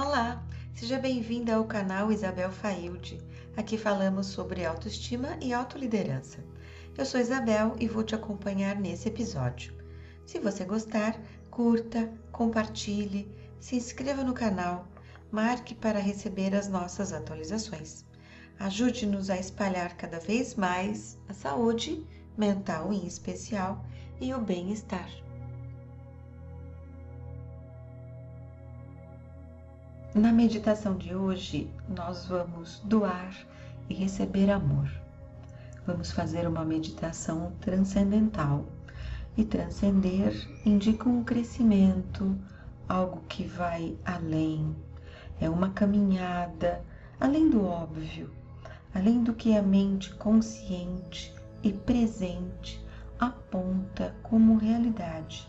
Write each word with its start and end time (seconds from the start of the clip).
Olá, 0.00 0.40
seja 0.76 0.96
bem-vinda 0.96 1.56
ao 1.56 1.64
canal 1.64 2.12
Isabel 2.12 2.52
Failde. 2.52 3.20
Aqui 3.56 3.76
falamos 3.76 4.28
sobre 4.28 4.64
autoestima 4.64 5.36
e 5.42 5.52
autoliderança. 5.52 6.38
Eu 6.96 7.04
sou 7.04 7.18
Isabel 7.18 7.74
e 7.80 7.88
vou 7.88 8.04
te 8.04 8.14
acompanhar 8.14 8.76
nesse 8.76 9.08
episódio. 9.08 9.74
Se 10.24 10.38
você 10.38 10.64
gostar, 10.64 11.20
curta, 11.50 12.08
compartilhe, 12.30 13.28
se 13.58 13.74
inscreva 13.74 14.22
no 14.22 14.34
canal, 14.34 14.86
marque 15.32 15.74
para 15.74 15.98
receber 15.98 16.54
as 16.54 16.68
nossas 16.68 17.12
atualizações. 17.12 18.04
Ajude-nos 18.56 19.28
a 19.30 19.36
espalhar 19.36 19.96
cada 19.96 20.20
vez 20.20 20.54
mais 20.54 21.18
a 21.28 21.34
saúde 21.34 22.06
mental 22.36 22.92
em 22.92 23.04
especial 23.04 23.84
e 24.20 24.32
o 24.32 24.40
bem-estar. 24.40 25.10
Na 30.18 30.32
meditação 30.32 30.96
de 30.96 31.14
hoje, 31.14 31.70
nós 31.88 32.26
vamos 32.26 32.80
doar 32.80 33.32
e 33.88 33.94
receber 33.94 34.50
amor. 34.50 34.90
Vamos 35.86 36.10
fazer 36.10 36.44
uma 36.48 36.64
meditação 36.64 37.52
transcendental. 37.60 38.64
E 39.36 39.44
transcender 39.44 40.34
indica 40.66 41.08
um 41.08 41.22
crescimento, 41.22 42.36
algo 42.88 43.22
que 43.28 43.44
vai 43.44 43.96
além. 44.04 44.74
É 45.40 45.48
uma 45.48 45.70
caminhada 45.70 46.84
além 47.20 47.48
do 47.48 47.64
óbvio, 47.64 48.28
além 48.92 49.22
do 49.22 49.32
que 49.32 49.56
a 49.56 49.62
mente 49.62 50.12
consciente 50.16 51.32
e 51.62 51.72
presente 51.72 52.84
aponta 53.20 54.16
como 54.24 54.58
realidade. 54.58 55.48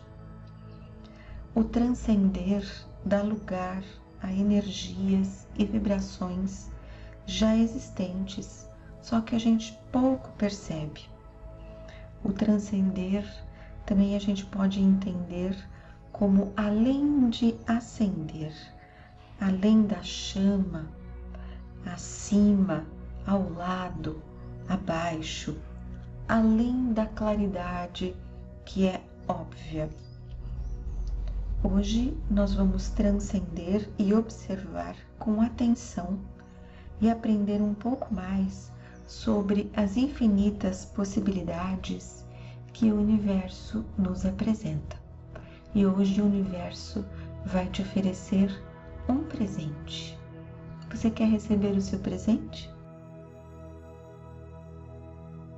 O 1.56 1.64
transcender 1.64 2.64
dá 3.04 3.20
lugar 3.20 3.82
a 4.22 4.32
energias 4.32 5.46
e 5.58 5.64
vibrações 5.64 6.70
já 7.26 7.56
existentes, 7.56 8.68
só 9.00 9.20
que 9.20 9.34
a 9.34 9.38
gente 9.38 9.78
pouco 9.92 10.30
percebe. 10.32 11.08
O 12.22 12.32
transcender 12.32 13.24
também 13.86 14.14
a 14.14 14.18
gente 14.18 14.44
pode 14.46 14.80
entender 14.80 15.56
como 16.12 16.52
além 16.56 17.30
de 17.30 17.56
acender, 17.66 18.52
além 19.40 19.86
da 19.86 20.02
chama, 20.02 20.86
acima, 21.86 22.84
ao 23.26 23.50
lado, 23.50 24.22
abaixo, 24.68 25.56
além 26.28 26.92
da 26.92 27.06
claridade 27.06 28.14
que 28.64 28.86
é 28.86 29.00
óbvia. 29.26 29.88
Hoje 31.62 32.16
nós 32.30 32.54
vamos 32.54 32.88
transcender 32.88 33.86
e 33.98 34.14
observar 34.14 34.96
com 35.18 35.42
atenção 35.42 36.18
e 37.02 37.10
aprender 37.10 37.60
um 37.60 37.74
pouco 37.74 38.14
mais 38.14 38.72
sobre 39.06 39.70
as 39.76 39.94
infinitas 39.94 40.86
possibilidades 40.86 42.26
que 42.72 42.90
o 42.90 42.98
universo 42.98 43.84
nos 43.98 44.24
apresenta. 44.24 44.96
E 45.74 45.84
hoje 45.84 46.22
o 46.22 46.24
universo 46.24 47.04
vai 47.44 47.68
te 47.68 47.82
oferecer 47.82 48.50
um 49.06 49.24
presente. 49.24 50.18
Você 50.90 51.10
quer 51.10 51.28
receber 51.28 51.72
o 51.72 51.82
seu 51.82 51.98
presente? 51.98 52.72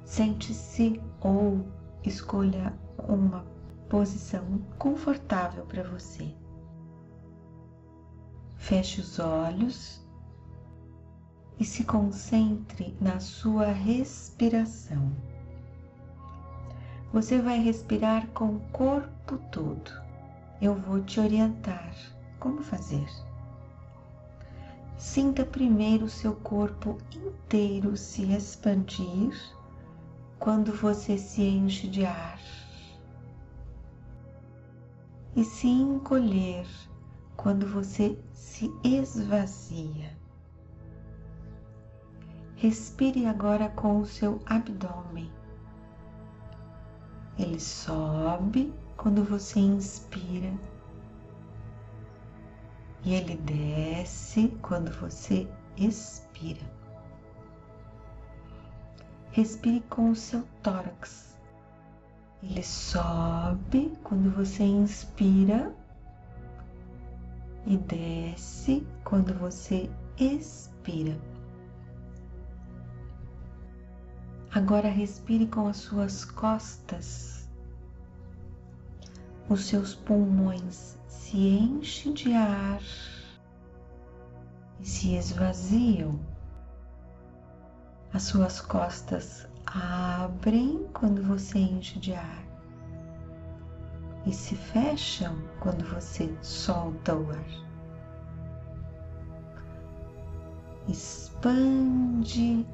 Sente-se 0.04 1.00
ou 1.20 1.64
escolha 2.02 2.74
uma 3.08 3.51
posição 3.92 4.42
confortável 4.78 5.66
para 5.66 5.82
você. 5.82 6.34
Feche 8.56 9.02
os 9.02 9.18
olhos 9.18 10.02
e 11.60 11.64
se 11.66 11.84
concentre 11.84 12.96
na 12.98 13.20
sua 13.20 13.66
respiração. 13.66 15.12
Você 17.12 17.38
vai 17.38 17.58
respirar 17.58 18.28
com 18.28 18.56
o 18.56 18.60
corpo 18.72 19.36
todo. 19.50 19.92
Eu 20.58 20.74
vou 20.74 21.02
te 21.02 21.20
orientar 21.20 21.94
como 22.40 22.62
fazer. 22.62 23.06
Sinta 24.96 25.44
primeiro 25.44 26.06
o 26.06 26.08
seu 26.08 26.34
corpo 26.36 26.96
inteiro 27.14 27.94
se 27.98 28.22
expandir 28.32 29.38
quando 30.38 30.72
você 30.72 31.18
se 31.18 31.42
enche 31.42 31.86
de 31.86 32.06
ar 32.06 32.61
e 35.34 35.44
se 35.44 35.66
encolher 35.66 36.66
quando 37.36 37.66
você 37.66 38.18
se 38.32 38.70
esvazia. 38.84 40.16
Respire 42.56 43.26
agora 43.26 43.68
com 43.70 44.00
o 44.00 44.06
seu 44.06 44.40
abdômen. 44.46 45.30
Ele 47.38 47.58
sobe 47.58 48.72
quando 48.96 49.24
você 49.24 49.58
inspira 49.58 50.52
e 53.04 53.14
ele 53.14 53.36
desce 53.36 54.48
quando 54.62 54.92
você 54.92 55.48
expira. 55.76 56.70
Respire 59.32 59.80
com 59.88 60.10
o 60.10 60.14
seu 60.14 60.46
tórax. 60.62 61.31
Ele 62.42 62.62
sobe 62.62 63.96
quando 64.02 64.28
você 64.34 64.64
inspira 64.64 65.72
e 67.64 67.76
desce 67.76 68.84
quando 69.04 69.32
você 69.34 69.88
expira. 70.18 71.16
Agora 74.52 74.88
respire 74.88 75.46
com 75.46 75.68
as 75.68 75.76
suas 75.76 76.24
costas. 76.24 77.48
Os 79.48 79.64
seus 79.66 79.94
pulmões 79.94 80.98
se 81.06 81.36
enchem 81.36 82.12
de 82.12 82.34
ar 82.34 82.82
e 84.80 84.86
se 84.86 85.14
esvaziam. 85.14 86.18
As 88.12 88.24
suas 88.24 88.60
costas 88.60 89.48
abrem 89.74 90.86
quando 90.92 91.22
você 91.22 91.58
enche 91.58 91.98
de 91.98 92.12
ar 92.12 92.44
e 94.26 94.32
se 94.32 94.54
fecham 94.54 95.36
quando 95.60 95.84
você 95.84 96.32
solta 96.42 97.16
o 97.16 97.30
ar. 97.30 97.44
Expande 100.88 102.66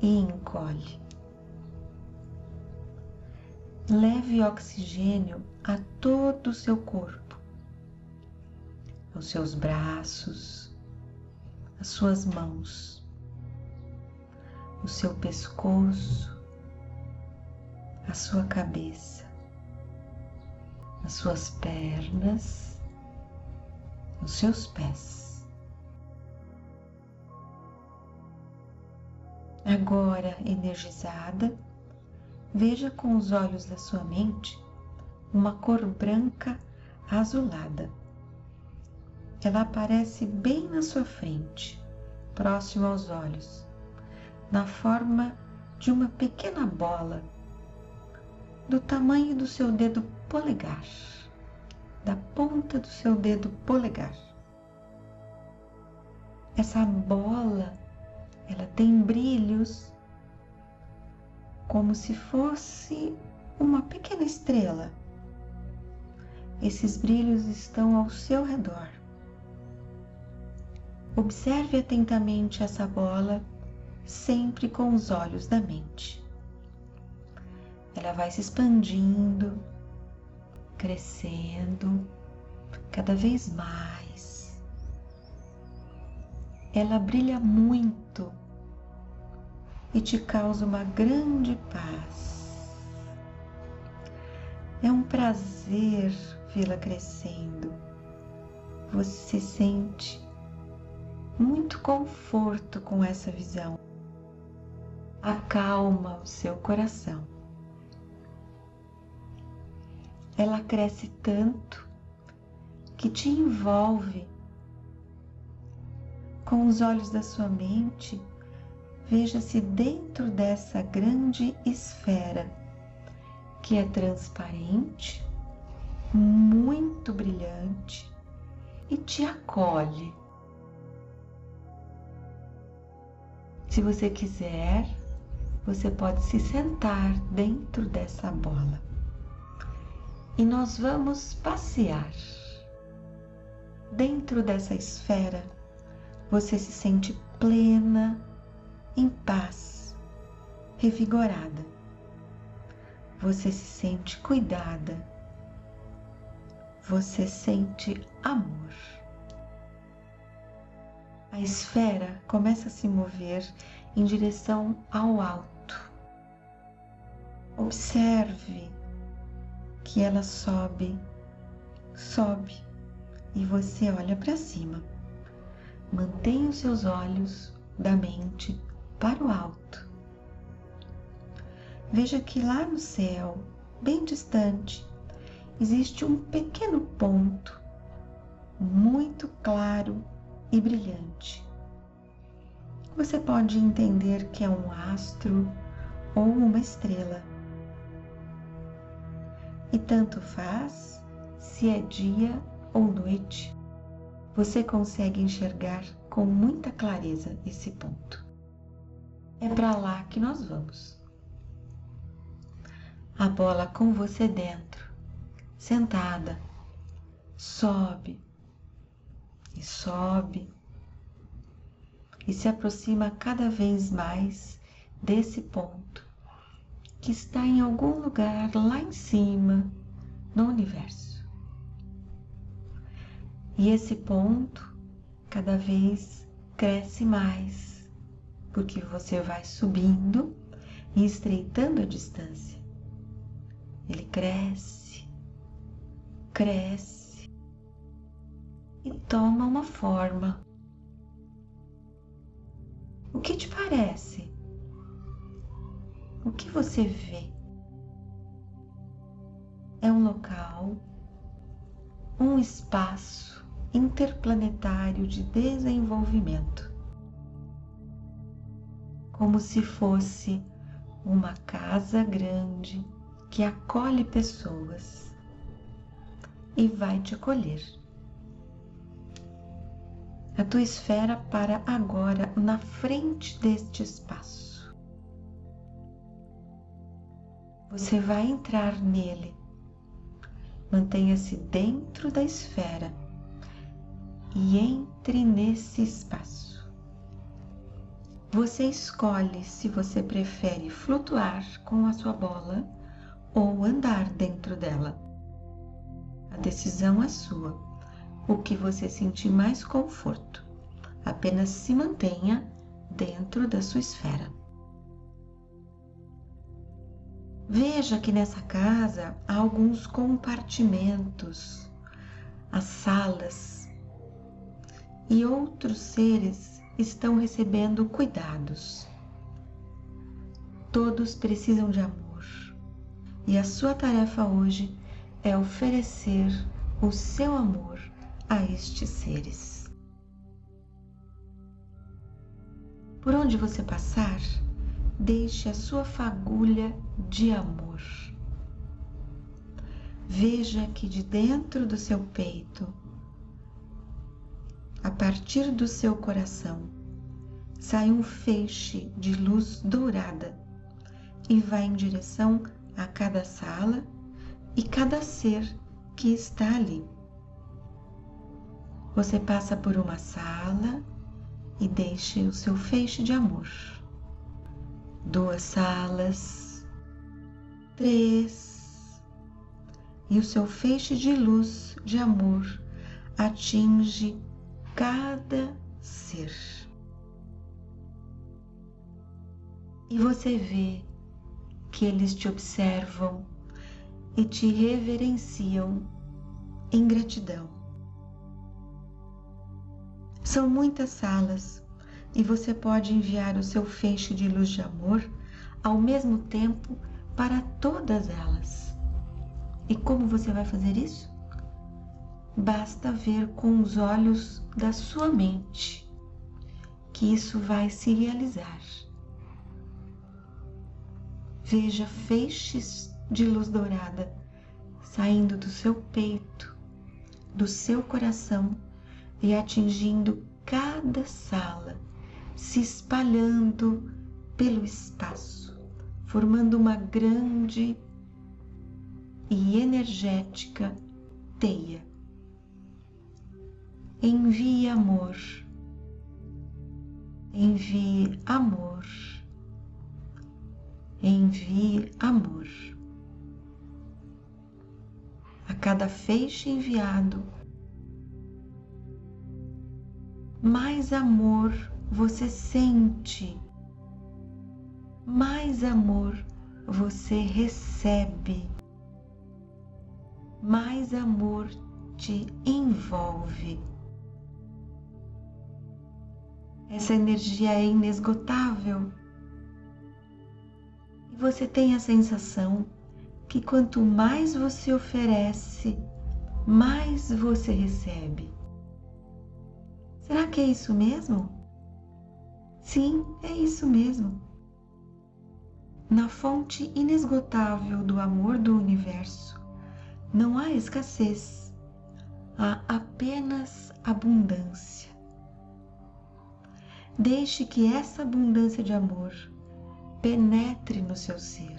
e 0.00 0.18
encolhe. 0.18 1.00
Leve 3.90 4.42
oxigênio 4.42 5.42
a 5.64 5.78
todo 6.00 6.48
o 6.48 6.54
seu 6.54 6.76
corpo, 6.76 7.38
aos 9.14 9.26
seus 9.26 9.54
braços, 9.54 10.74
às 11.80 11.88
suas 11.88 12.26
mãos 12.26 12.97
o 14.88 14.90
seu 14.90 15.12
pescoço, 15.16 16.34
a 18.08 18.14
sua 18.14 18.44
cabeça, 18.44 19.26
as 21.04 21.12
suas 21.12 21.50
pernas, 21.50 22.80
os 24.22 24.30
seus 24.30 24.66
pés. 24.68 25.46
Agora 29.66 30.34
energizada, 30.46 31.54
veja 32.54 32.90
com 32.90 33.14
os 33.14 33.30
olhos 33.30 33.66
da 33.66 33.76
sua 33.76 34.02
mente 34.04 34.58
uma 35.34 35.52
cor 35.56 35.84
branca 35.84 36.58
azulada. 37.10 37.90
Ela 39.44 39.60
aparece 39.60 40.24
bem 40.24 40.66
na 40.66 40.80
sua 40.80 41.04
frente, 41.04 41.78
próximo 42.34 42.86
aos 42.86 43.10
olhos 43.10 43.67
na 44.50 44.64
forma 44.66 45.36
de 45.78 45.90
uma 45.92 46.08
pequena 46.08 46.66
bola 46.66 47.22
do 48.68 48.80
tamanho 48.80 49.34
do 49.34 49.46
seu 49.46 49.72
dedo 49.72 50.02
polegar, 50.28 50.84
da 52.04 52.16
ponta 52.34 52.78
do 52.78 52.86
seu 52.86 53.14
dedo 53.14 53.48
polegar. 53.64 54.12
Essa 56.56 56.84
bola, 56.84 57.72
ela 58.48 58.66
tem 58.74 59.00
brilhos 59.00 59.92
como 61.68 61.94
se 61.94 62.14
fosse 62.14 63.16
uma 63.60 63.82
pequena 63.82 64.22
estrela. 64.22 64.90
Esses 66.60 66.96
brilhos 66.96 67.46
estão 67.46 67.96
ao 67.96 68.10
seu 68.10 68.44
redor. 68.44 68.88
Observe 71.14 71.78
atentamente 71.78 72.62
essa 72.62 72.86
bola 72.86 73.42
sempre 74.08 74.68
com 74.68 74.94
os 74.94 75.10
olhos 75.10 75.46
da 75.46 75.60
mente. 75.60 76.24
Ela 77.94 78.12
vai 78.12 78.30
se 78.30 78.40
expandindo, 78.40 79.58
crescendo 80.76 82.06
cada 82.90 83.14
vez 83.14 83.52
mais, 83.52 84.58
ela 86.72 86.98
brilha 86.98 87.38
muito 87.38 88.32
e 89.92 90.00
te 90.00 90.18
causa 90.18 90.64
uma 90.64 90.84
grande 90.84 91.58
paz. 91.70 92.76
É 94.82 94.90
um 94.90 95.02
prazer 95.02 96.12
vê-la 96.54 96.76
crescendo. 96.76 97.72
Você 98.92 99.40
sente 99.40 100.20
muito 101.38 101.80
conforto 101.80 102.80
com 102.80 103.04
essa 103.04 103.30
visão. 103.30 103.78
Acalma 105.22 106.20
o 106.22 106.26
seu 106.26 106.56
coração. 106.56 107.22
Ela 110.36 110.60
cresce 110.60 111.08
tanto 111.22 111.88
que 112.96 113.10
te 113.10 113.28
envolve 113.28 114.26
com 116.44 116.66
os 116.66 116.80
olhos 116.80 117.10
da 117.10 117.22
sua 117.22 117.48
mente, 117.48 118.20
veja-se 119.10 119.60
dentro 119.60 120.30
dessa 120.30 120.80
grande 120.80 121.54
esfera 121.66 122.50
que 123.62 123.76
é 123.76 123.84
transparente, 123.84 125.22
muito 126.14 127.12
brilhante 127.12 128.10
e 128.88 128.96
te 128.96 129.24
acolhe. 129.24 130.14
Se 133.68 133.82
você 133.82 134.08
quiser, 134.08 134.88
você 135.68 135.90
pode 135.90 136.22
se 136.22 136.40
sentar 136.40 137.12
dentro 137.32 137.84
dessa 137.90 138.30
bola 138.30 138.80
e 140.38 140.42
nós 140.42 140.78
vamos 140.78 141.34
passear. 141.34 142.10
Dentro 143.92 144.42
dessa 144.42 144.74
esfera, 144.74 145.44
você 146.30 146.58
se 146.58 146.72
sente 146.72 147.12
plena, 147.38 148.18
em 148.96 149.10
paz, 149.10 149.94
revigorada. 150.78 151.66
Você 153.20 153.52
se 153.52 153.66
sente 153.66 154.16
cuidada. 154.20 154.96
Você 156.84 157.26
sente 157.26 158.00
amor. 158.22 158.72
A 161.30 161.40
esfera 161.40 162.22
começa 162.26 162.68
a 162.68 162.70
se 162.70 162.88
mover 162.88 163.46
em 163.94 164.04
direção 164.04 164.74
ao 164.90 165.20
alto. 165.20 165.57
Observe 167.58 168.70
que 169.82 170.00
ela 170.00 170.22
sobe, 170.22 170.96
sobe 171.92 172.54
e 173.34 173.44
você 173.44 173.90
olha 173.90 174.14
para 174.14 174.36
cima. 174.36 174.80
Mantenha 175.92 176.50
os 176.50 176.58
seus 176.58 176.84
olhos 176.84 177.52
da 177.76 177.96
mente 177.96 178.62
para 179.00 179.24
o 179.24 179.28
alto. 179.28 179.88
Veja 181.92 182.20
que 182.20 182.40
lá 182.40 182.64
no 182.64 182.78
céu, 182.78 183.38
bem 183.82 184.04
distante, 184.04 184.86
existe 185.60 186.04
um 186.04 186.16
pequeno 186.16 186.82
ponto 186.82 187.60
muito 188.60 189.26
claro 189.42 190.04
e 190.52 190.60
brilhante. 190.60 191.44
Você 192.96 193.18
pode 193.18 193.58
entender 193.58 194.28
que 194.28 194.44
é 194.44 194.48
um 194.48 194.70
astro 194.70 195.50
ou 196.14 196.22
uma 196.22 196.60
estrela. 196.60 197.27
E 199.70 199.78
tanto 199.78 200.20
faz 200.20 201.02
se 201.38 201.68
é 201.68 201.82
dia 201.82 202.42
ou 202.72 202.84
noite, 202.84 203.54
você 204.34 204.64
consegue 204.64 205.20
enxergar 205.20 205.84
com 206.08 206.24
muita 206.24 206.70
clareza 206.70 207.38
esse 207.44 207.72
ponto. 207.72 208.24
É 209.40 209.48
para 209.48 209.76
lá 209.76 210.04
que 210.04 210.18
nós 210.18 210.44
vamos. 210.44 210.98
A 213.18 213.28
bola 213.28 213.66
com 213.66 213.92
você 213.92 214.26
dentro, 214.26 214.90
sentada, 215.58 216.40
sobe 217.36 218.18
e 219.54 219.62
sobe 219.62 220.48
e 222.26 222.32
se 222.32 222.48
aproxima 222.48 223.10
cada 223.10 223.50
vez 223.50 223.90
mais 223.90 224.58
desse 225.02 225.42
ponto 225.42 226.07
que 227.00 227.12
está 227.12 227.44
em 227.44 227.60
algum 227.60 228.00
lugar 228.00 228.54
lá 228.54 228.80
em 228.80 228.92
cima 228.92 229.70
no 230.34 230.44
universo. 230.44 231.26
E 233.56 233.70
esse 233.70 233.96
ponto 233.96 234.76
cada 235.28 235.56
vez 235.58 236.28
cresce 236.56 237.04
mais, 237.04 237.88
porque 238.52 238.80
você 238.80 239.20
vai 239.20 239.44
subindo 239.44 240.36
e 240.94 241.04
estreitando 241.04 241.82
a 241.82 241.84
distância. 241.84 242.58
Ele 243.88 244.04
cresce, 244.04 245.08
cresce 246.32 247.30
e 248.84 248.92
toma 249.00 249.44
uma 249.44 249.64
forma. 249.64 250.40
O 253.12 253.20
que 253.20 253.36
te 253.36 253.48
parece? 253.48 254.32
O 256.28 256.32
que 256.32 256.50
você 256.50 256.84
vê? 256.84 257.26
É 259.80 259.90
um 259.90 260.04
local, 260.04 260.76
um 262.20 262.38
espaço 262.38 263.46
interplanetário 263.72 265.06
de 265.06 265.22
desenvolvimento, 265.22 266.70
como 269.10 269.40
se 269.40 269.62
fosse 269.62 270.44
uma 271.02 271.32
casa 271.46 272.04
grande 272.04 272.86
que 273.30 273.42
acolhe 273.42 274.04
pessoas 274.04 275.10
e 276.58 276.68
vai 276.68 277.00
te 277.00 277.14
acolher. 277.14 277.62
A 280.36 280.44
tua 280.44 280.60
esfera 280.60 281.16
para 281.30 281.62
agora 281.64 282.30
na 282.36 282.58
frente 282.58 283.40
deste 283.40 283.82
espaço. 283.82 284.47
Você 287.70 288.00
vai 288.00 288.26
entrar 288.26 288.80
nele. 288.80 289.34
Mantenha-se 290.72 291.36
dentro 291.36 292.10
da 292.10 292.22
esfera 292.22 292.90
e 294.34 294.58
entre 294.58 295.22
nesse 295.22 295.82
espaço. 295.82 296.66
Você 298.32 298.64
escolhe 298.64 299.44
se 299.44 299.68
você 299.68 300.02
prefere 300.02 300.70
flutuar 300.70 301.44
com 301.64 301.84
a 301.84 301.92
sua 301.92 302.14
bola 302.14 302.66
ou 303.34 303.64
andar 303.64 304.08
dentro 304.14 304.56
dela. 304.56 304.98
A 306.30 306.38
decisão 306.38 307.02
é 307.02 307.08
sua. 307.08 307.58
O 308.26 308.38
que 308.38 308.56
você 308.56 308.88
sentir 308.88 309.30
mais 309.30 309.62
conforto. 309.62 310.42
Apenas 311.04 311.50
se 311.50 311.74
mantenha 311.74 312.50
dentro 312.90 313.46
da 313.46 313.60
sua 313.60 313.80
esfera. 313.80 314.30
Veja 317.50 317.98
que 317.98 318.12
nessa 318.12 318.42
casa 318.42 319.16
há 319.26 319.36
alguns 319.36 319.86
compartimentos, 319.86 321.66
as 322.52 322.64
salas 322.64 323.66
e 325.08 325.24
outros 325.24 325.78
seres 325.78 326.60
estão 326.76 327.18
recebendo 327.18 327.86
cuidados. 327.86 328.86
Todos 330.70 331.14
precisam 331.14 331.70
de 331.70 331.80
amor 331.80 332.24
e 333.26 333.38
a 333.38 333.44
sua 333.44 333.74
tarefa 333.74 334.26
hoje 334.26 334.76
é 335.22 335.34
oferecer 335.34 336.30
o 336.82 336.92
seu 336.92 337.34
amor 337.34 337.80
a 338.28 338.42
estes 338.44 338.90
seres. 338.90 339.72
Por 343.00 343.14
onde 343.14 343.38
você 343.38 343.62
passar, 343.62 344.20
deixe 344.98 345.48
a 345.48 345.54
sua 345.54 345.84
fagulha 345.84 346.74
de 347.08 347.30
amor. 347.30 347.80
Veja 350.08 350.66
que 350.68 350.88
de 350.88 351.02
dentro 351.02 351.66
do 351.66 351.76
seu 351.76 352.00
peito 352.00 352.66
a 354.82 354.90
partir 354.90 355.50
do 355.50 355.66
seu 355.66 355.96
coração, 355.96 356.70
sai 357.58 357.90
um 357.90 358.02
feixe 358.02 358.92
de 358.96 359.14
luz 359.14 359.60
dourada 359.60 360.38
e 361.28 361.40
vai 361.40 361.64
em 361.64 361.74
direção 361.74 362.42
a 362.76 362.86
cada 362.86 363.24
sala 363.24 363.84
e 364.56 364.62
cada 364.62 365.02
ser 365.02 365.46
que 365.96 366.14
está 366.14 366.56
ali. 366.56 366.84
Você 368.94 369.18
passa 369.18 369.56
por 369.56 369.76
uma 369.76 369.98
sala 369.98 370.82
e 371.60 371.68
deixe 371.68 372.22
o 372.22 372.32
seu 372.32 372.56
feixe 372.56 373.02
de 373.02 373.12
amor 373.12 373.48
duas 375.08 375.42
salas, 375.42 376.66
três, 377.76 379.02
e 380.10 380.18
o 380.18 380.24
seu 380.24 380.46
feixe 380.46 380.94
de 380.96 381.14
luz 381.14 381.76
de 381.84 381.98
amor 381.98 382.44
atinge 383.16 384.20
cada 384.74 385.56
ser. 385.80 386.32
E 389.90 389.98
você 389.98 390.36
vê 390.36 390.84
que 391.72 391.86
eles 391.86 392.14
te 392.14 392.28
observam 392.28 393.24
e 394.14 394.24
te 394.26 394.46
reverenciam 394.52 395.82
em 396.70 396.86
gratidão. 396.86 397.48
São 400.22 400.50
muitas 400.50 400.90
salas 400.90 401.62
e 402.14 402.22
você 402.22 402.54
pode 402.54 402.94
enviar 402.94 403.36
o 403.36 403.42
seu 403.42 403.64
feixe 403.64 404.14
de 404.14 404.28
luz 404.28 404.48
de 404.48 404.62
amor 404.62 405.08
ao 405.62 405.80
mesmo 405.80 406.18
tempo 406.18 406.76
para 407.16 407.40
todas 407.60 408.08
elas. 408.08 408.76
E 409.68 409.76
como 409.76 410.06
você 410.06 410.32
vai 410.32 410.44
fazer 410.44 410.76
isso? 410.76 411.10
Basta 412.36 412.92
ver 412.92 413.28
com 413.28 413.60
os 413.60 413.76
olhos 413.76 414.42
da 414.56 414.72
sua 414.72 415.08
mente 415.08 415.88
que 416.92 417.12
isso 417.12 417.38
vai 417.38 417.70
se 417.70 417.94
realizar. 417.94 418.58
Veja 421.44 421.86
feixes 421.86 422.92
de 423.10 423.24
luz 423.24 423.48
dourada 423.48 424.12
saindo 424.82 425.36
do 425.36 425.48
seu 425.48 425.76
peito, 425.76 426.56
do 427.34 427.46
seu 427.46 427.82
coração 427.82 428.56
e 429.22 429.34
atingindo 429.34 430.26
cada 430.44 431.04
sala, 431.06 431.76
se 432.38 432.60
espalhando 432.60 433.90
pelo 434.36 434.64
espaço, 434.64 435.60
formando 436.06 436.56
uma 436.56 436.76
grande 436.76 437.76
e 439.28 439.60
energética 439.60 440.72
teia. 441.40 441.82
Envie 444.00 444.68
amor, 444.68 445.16
envie 447.34 448.20
amor, 448.24 448.86
envie 451.02 451.90
amor. 451.98 452.46
A 455.48 455.54
cada 455.54 455.88
feixe 455.88 456.48
enviado, 456.48 457.20
mais 460.40 460.92
amor 460.92 461.52
você 461.90 462.28
sente, 462.28 463.38
mais 465.06 465.64
amor 465.64 466.16
você 466.66 467.20
recebe 467.20 468.48
mais 470.42 470.94
amor 470.94 471.48
te 471.96 472.26
envolve. 472.44 473.60
Essa 476.70 476.94
energia 476.94 477.54
é 477.54 477.64
inesgotável. 477.64 478.92
E 481.12 481.16
você 481.16 481.46
tem 481.46 481.74
a 481.74 481.80
sensação 481.80 482.66
que 483.28 483.40
quanto 483.40 483.80
mais 483.80 484.34
você 484.34 484.72
oferece, 484.72 485.76
mais 486.46 487.10
você 487.10 487.52
recebe. 487.52 488.32
Será 490.00 490.26
que 490.26 490.40
é 490.40 490.44
isso 490.44 490.72
mesmo? 490.72 491.37
Sim, 492.68 493.02
é 493.22 493.32
isso 493.32 493.66
mesmo. 493.66 494.20
Na 495.88 496.06
fonte 496.06 496.70
inesgotável 496.74 497.82
do 497.82 497.98
amor 497.98 498.36
do 498.36 498.58
universo, 498.58 499.40
não 500.12 500.36
há 500.36 500.50
escassez, 500.50 501.50
há 502.36 502.60
apenas 502.68 503.72
abundância. 503.82 504.90
Deixe 506.98 507.46
que 507.46 507.72
essa 507.72 508.02
abundância 508.02 508.62
de 508.62 508.74
amor 508.74 509.14
penetre 510.02 510.82
no 510.82 510.94
seu 510.94 511.18
ser. 511.18 511.56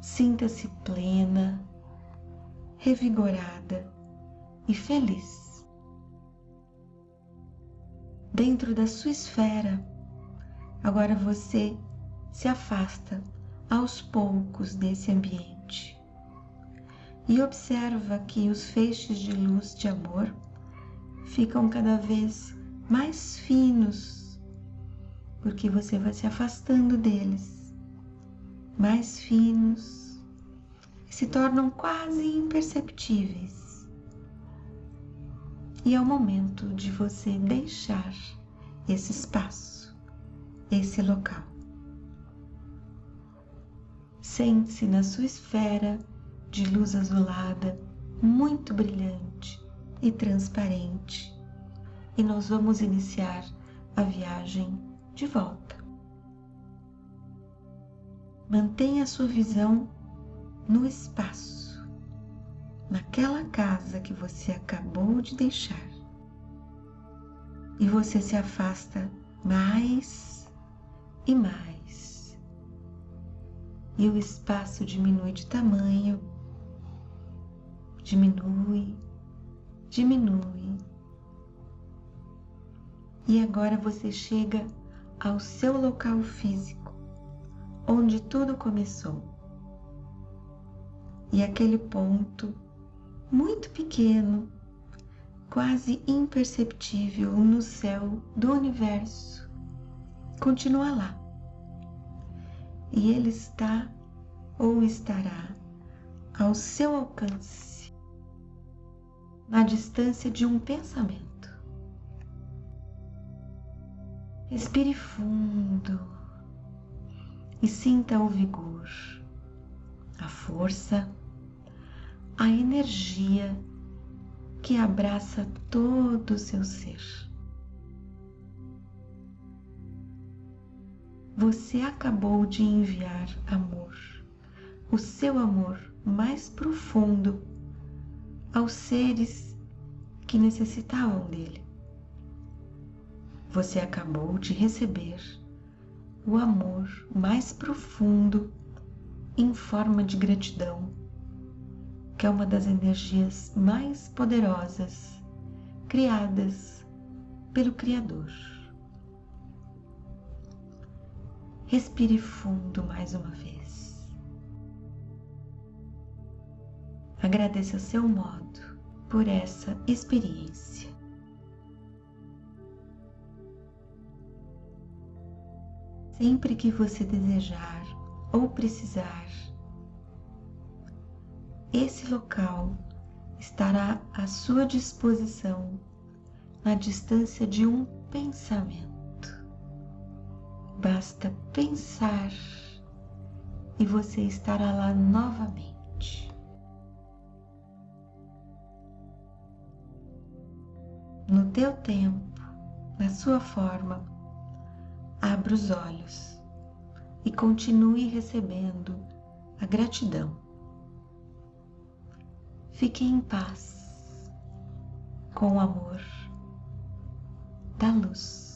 Sinta-se 0.00 0.66
plena, 0.84 1.64
revigorada 2.78 3.94
e 4.66 4.74
feliz. 4.74 5.43
Dentro 8.34 8.74
da 8.74 8.84
sua 8.84 9.12
esfera, 9.12 9.80
agora 10.82 11.14
você 11.14 11.78
se 12.32 12.48
afasta 12.48 13.22
aos 13.70 14.02
poucos 14.02 14.74
desse 14.74 15.12
ambiente 15.12 15.96
e 17.28 17.40
observa 17.40 18.18
que 18.26 18.50
os 18.50 18.70
feixes 18.70 19.20
de 19.20 19.30
luz 19.30 19.76
de 19.76 19.86
amor 19.86 20.34
ficam 21.26 21.68
cada 21.68 21.96
vez 21.96 22.52
mais 22.90 23.38
finos, 23.38 24.40
porque 25.40 25.70
você 25.70 25.96
vai 25.96 26.12
se 26.12 26.26
afastando 26.26 26.98
deles, 26.98 27.72
mais 28.76 29.20
finos, 29.20 30.20
e 31.08 31.14
se 31.14 31.28
tornam 31.28 31.70
quase 31.70 32.26
imperceptíveis. 32.26 33.63
E 35.84 35.94
é 35.94 36.00
o 36.00 36.04
momento 36.04 36.66
de 36.68 36.90
você 36.90 37.38
deixar 37.38 38.14
esse 38.88 39.12
espaço, 39.12 39.94
esse 40.70 41.02
local. 41.02 41.44
Sente-se 44.22 44.86
na 44.86 45.02
sua 45.02 45.26
esfera 45.26 45.98
de 46.50 46.64
luz 46.70 46.94
azulada, 46.94 47.78
muito 48.22 48.72
brilhante 48.72 49.62
e 50.00 50.10
transparente, 50.10 51.38
e 52.16 52.22
nós 52.22 52.48
vamos 52.48 52.80
iniciar 52.80 53.44
a 53.94 54.02
viagem 54.02 54.80
de 55.14 55.26
volta. 55.26 55.76
Mantenha 58.48 59.06
sua 59.06 59.26
visão 59.26 59.86
no 60.66 60.86
espaço, 60.86 61.63
naquela 62.90 63.44
casa 63.44 64.00
que 64.00 64.12
você 64.12 64.52
acabou 64.52 65.20
de 65.20 65.34
deixar. 65.36 65.88
E 67.78 67.88
você 67.88 68.20
se 68.20 68.36
afasta 68.36 69.10
mais 69.44 70.48
e 71.26 71.34
mais. 71.34 72.38
E 73.98 74.08
o 74.08 74.16
espaço 74.16 74.84
diminui 74.84 75.32
de 75.32 75.46
tamanho 75.46 76.20
diminui, 78.04 78.94
diminui. 79.88 80.78
E 83.26 83.42
agora 83.42 83.78
você 83.78 84.12
chega 84.12 84.64
ao 85.18 85.40
seu 85.40 85.80
local 85.80 86.20
físico, 86.20 86.94
onde 87.88 88.22
tudo 88.22 88.56
começou. 88.56 89.22
E 91.32 91.42
aquele 91.42 91.78
ponto 91.78 92.54
muito 93.30 93.70
pequeno, 93.70 94.48
quase 95.50 96.02
imperceptível 96.06 97.32
no 97.32 97.62
céu 97.62 98.22
do 98.36 98.52
universo, 98.52 99.48
continua 100.40 100.94
lá. 100.94 101.18
E 102.92 103.10
ele 103.12 103.30
está 103.30 103.88
ou 104.58 104.82
estará 104.82 105.48
ao 106.38 106.54
seu 106.54 106.94
alcance 106.94 107.92
na 109.48 109.62
distância 109.62 110.30
de 110.30 110.46
um 110.46 110.58
pensamento. 110.58 111.24
Respire 114.48 114.94
fundo 114.94 116.00
e 117.62 117.66
sinta 117.66 118.18
o 118.18 118.28
vigor, 118.28 118.88
a 120.18 120.28
força, 120.28 121.08
a 122.36 122.48
energia 122.48 123.56
que 124.60 124.76
abraça 124.76 125.46
todo 125.70 126.32
o 126.32 126.38
seu 126.38 126.64
ser. 126.64 127.00
Você 131.36 131.80
acabou 131.80 132.44
de 132.46 132.62
enviar 132.62 133.28
amor, 133.46 133.94
o 134.90 134.98
seu 134.98 135.38
amor 135.38 135.78
mais 136.04 136.48
profundo 136.48 137.42
aos 138.52 138.72
seres 138.72 139.56
que 140.26 140.38
necessitavam 140.38 141.26
dele. 141.28 141.62
Você 143.50 143.78
acabou 143.78 144.38
de 144.38 144.52
receber 144.52 145.20
o 146.26 146.36
amor 146.36 146.88
mais 147.14 147.52
profundo 147.52 148.52
em 149.36 149.52
forma 149.54 150.02
de 150.02 150.16
gratidão, 150.16 151.03
que 152.24 152.26
é 152.26 152.30
uma 152.30 152.46
das 152.46 152.66
energias 152.66 153.52
mais 153.54 154.08
poderosas 154.08 155.22
criadas 155.90 156.82
pelo 157.52 157.72
Criador. 157.72 158.32
Respire 161.66 162.16
fundo 162.16 162.82
mais 162.82 163.14
uma 163.14 163.28
vez. 163.28 164.08
Agradeça 167.22 167.76
a 167.76 167.80
seu 167.80 168.08
modo 168.08 168.78
por 169.10 169.28
essa 169.28 169.76
experiência. 169.86 170.88
sempre 176.16 176.54
que 176.54 176.70
você 176.70 177.04
desejar 177.04 177.84
ou 178.32 178.48
precisar, 178.48 179.26
esse 181.74 182.08
local 182.08 182.72
estará 183.36 184.00
à 184.14 184.28
sua 184.28 184.64
disposição 184.64 185.80
na 186.64 186.76
distância 186.76 187.44
de 187.44 187.66
um 187.66 187.84
pensamento. 188.12 189.44
Basta 190.80 191.34
pensar 191.52 192.30
e 193.80 193.84
você 193.84 194.20
estará 194.20 194.70
lá 194.70 194.94
novamente. 194.94 196.32
No 201.28 201.50
teu 201.50 201.72
tempo, 201.78 202.40
na 203.00 203.08
sua 203.08 203.40
forma, 203.40 204.04
abra 205.20 205.52
os 205.52 205.72
olhos 205.72 206.40
e 207.24 207.32
continue 207.32 208.08
recebendo 208.08 208.94
a 209.60 209.66
gratidão. 209.66 210.43
Fique 212.74 213.04
em 213.04 213.20
paz, 213.20 214.28
com 215.32 215.56
o 215.56 215.60
amor 215.60 216.00
da 217.78 217.92
luz. 217.92 218.53